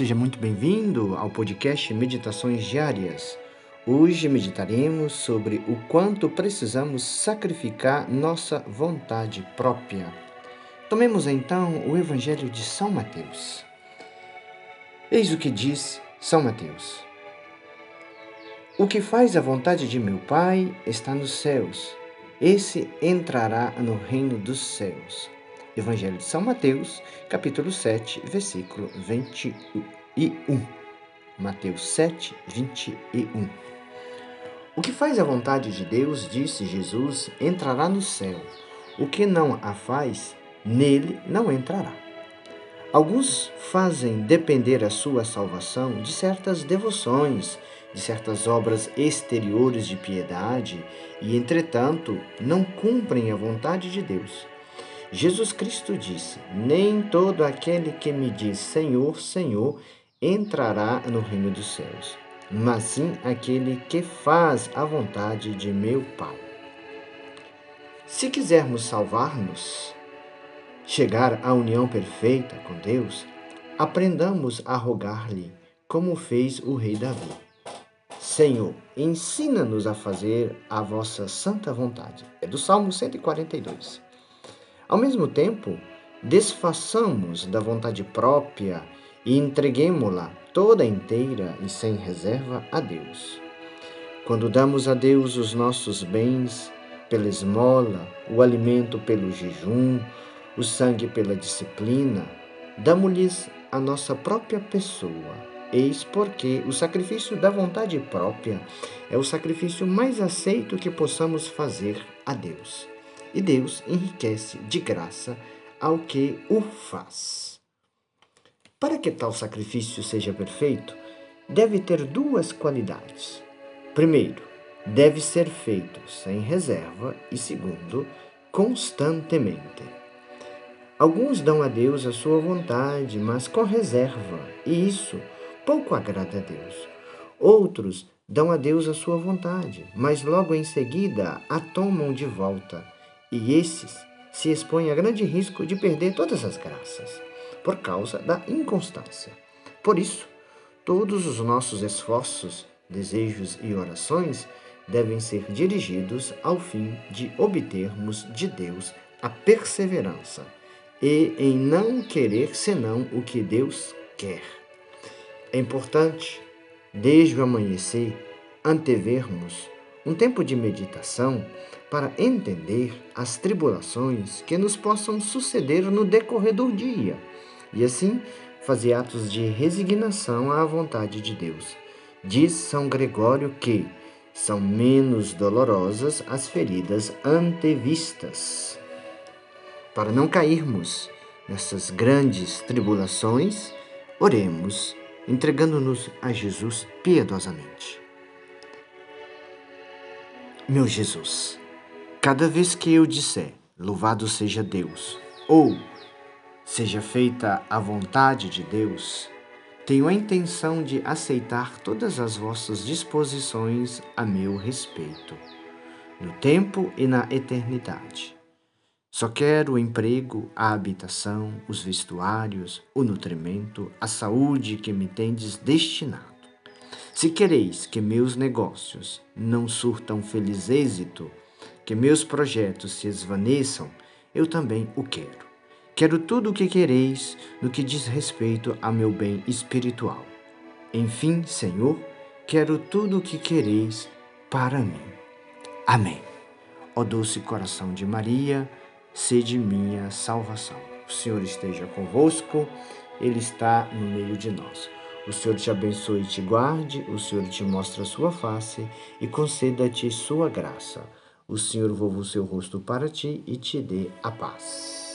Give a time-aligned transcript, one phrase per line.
[0.00, 3.36] Seja muito bem-vindo ao podcast Meditações Diárias.
[3.86, 10.10] Hoje meditaremos sobre o quanto precisamos sacrificar nossa vontade própria.
[10.88, 13.62] Tomemos então o Evangelho de São Mateus.
[15.12, 17.04] Eis o que diz São Mateus:
[18.78, 21.94] O que faz a vontade de meu Pai está nos céus,
[22.40, 25.28] esse entrará no reino dos céus.
[25.80, 30.62] Evangelho de São Mateus, capítulo 7, versículo 21.
[31.38, 33.48] Mateus 7, 21.
[34.76, 38.38] O que faz a vontade de Deus, disse Jesus, entrará no céu.
[38.98, 41.94] O que não a faz, nele não entrará.
[42.92, 47.58] Alguns fazem depender a sua salvação de certas devoções,
[47.94, 50.84] de certas obras exteriores de piedade
[51.22, 54.49] e, entretanto, não cumprem a vontade de Deus.
[55.12, 59.80] Jesus Cristo disse: Nem todo aquele que me diz Senhor, Senhor
[60.22, 62.16] entrará no reino dos céus,
[62.48, 66.38] mas sim aquele que faz a vontade de meu Pai.
[68.06, 69.94] Se quisermos salvar-nos,
[70.86, 73.26] chegar à união perfeita com Deus,
[73.76, 75.52] aprendamos a rogar-lhe,
[75.88, 77.32] como fez o rei Davi.
[78.20, 82.24] Senhor, ensina-nos a fazer a vossa santa vontade.
[82.40, 84.09] É do Salmo 142.
[84.90, 85.78] Ao mesmo tempo,
[86.20, 88.82] desfaçamos da vontade própria
[89.24, 93.40] e entreguemo-la toda inteira e sem reserva a Deus.
[94.26, 96.72] Quando damos a Deus os nossos bens
[97.08, 100.00] pela esmola, o alimento pelo jejum,
[100.58, 102.26] o sangue pela disciplina,
[102.76, 105.36] damos-lhes a nossa própria pessoa.
[105.72, 108.60] Eis porque o sacrifício da vontade própria
[109.08, 112.89] é o sacrifício mais aceito que possamos fazer a Deus
[113.34, 115.36] e Deus enriquece de graça
[115.80, 117.58] ao que o faz.
[118.78, 120.96] Para que tal sacrifício seja perfeito,
[121.48, 123.42] deve ter duas qualidades.
[123.94, 124.42] Primeiro,
[124.86, 128.06] deve ser feito sem reserva e segundo,
[128.50, 129.82] constantemente.
[130.98, 135.20] Alguns dão a Deus a sua vontade, mas com reserva, e isso
[135.64, 136.88] pouco agrada a Deus.
[137.38, 142.99] Outros dão a Deus a sua vontade, mas logo em seguida a tomam de volta
[143.30, 143.98] e esses
[144.32, 147.20] se expõem a grande risco de perder todas as graças,
[147.64, 149.32] por causa da inconstância.
[149.82, 150.28] Por isso,
[150.84, 154.46] todos os nossos esforços, desejos e orações
[154.86, 158.92] devem ser dirigidos ao fim de obtermos de Deus
[159.22, 160.44] a perseverança
[161.00, 164.42] e em não querer senão o que Deus quer.
[165.52, 166.40] É importante,
[166.92, 168.14] desde o amanhecer,
[168.64, 169.68] antevermos
[170.04, 171.44] um tempo de meditação
[171.90, 177.18] para entender as tribulações que nos possam suceder no decorrer do dia
[177.72, 178.20] e assim
[178.62, 181.76] fazer atos de resignação à vontade de Deus.
[182.22, 183.86] Diz São Gregório que
[184.32, 188.78] são menos dolorosas as feridas antevistas.
[189.94, 191.10] Para não cairmos
[191.48, 193.74] nessas grandes tribulações,
[194.20, 194.94] oremos,
[195.26, 198.00] entregando-nos a Jesus piedosamente.
[200.70, 201.58] Meu Jesus,
[202.20, 205.76] cada vez que eu disser louvado seja Deus ou
[206.64, 209.28] seja feita a vontade de Deus,
[209.84, 215.36] tenho a intenção de aceitar todas as vossas disposições a meu respeito,
[216.20, 218.36] no tempo e na eternidade.
[219.10, 225.56] Só quero o emprego, a habitação, os vestuários, o nutrimento, a saúde que me tendes
[225.56, 226.39] destinado.
[227.20, 231.30] Se quereis que meus negócios não surtam feliz êxito,
[231.84, 233.90] que meus projetos se esvaneçam,
[234.34, 235.46] eu também o quero.
[235.94, 240.24] Quero tudo o que quereis no que diz respeito a meu bem espiritual.
[240.94, 241.98] Enfim, Senhor,
[242.46, 244.08] quero tudo o que quereis
[244.48, 245.12] para mim.
[245.86, 246.22] Amém.
[246.96, 248.66] Ó doce coração de Maria,
[249.12, 250.78] sede minha salvação.
[251.06, 252.66] O Senhor esteja convosco,
[253.20, 254.88] Ele está no meio de nós.
[255.30, 258.84] O Senhor te abençoe e te guarde, o Senhor te mostre a sua face
[259.20, 261.08] e conceda-te sua graça.
[261.46, 265.09] O Senhor volva o seu rosto para ti e te dê a paz.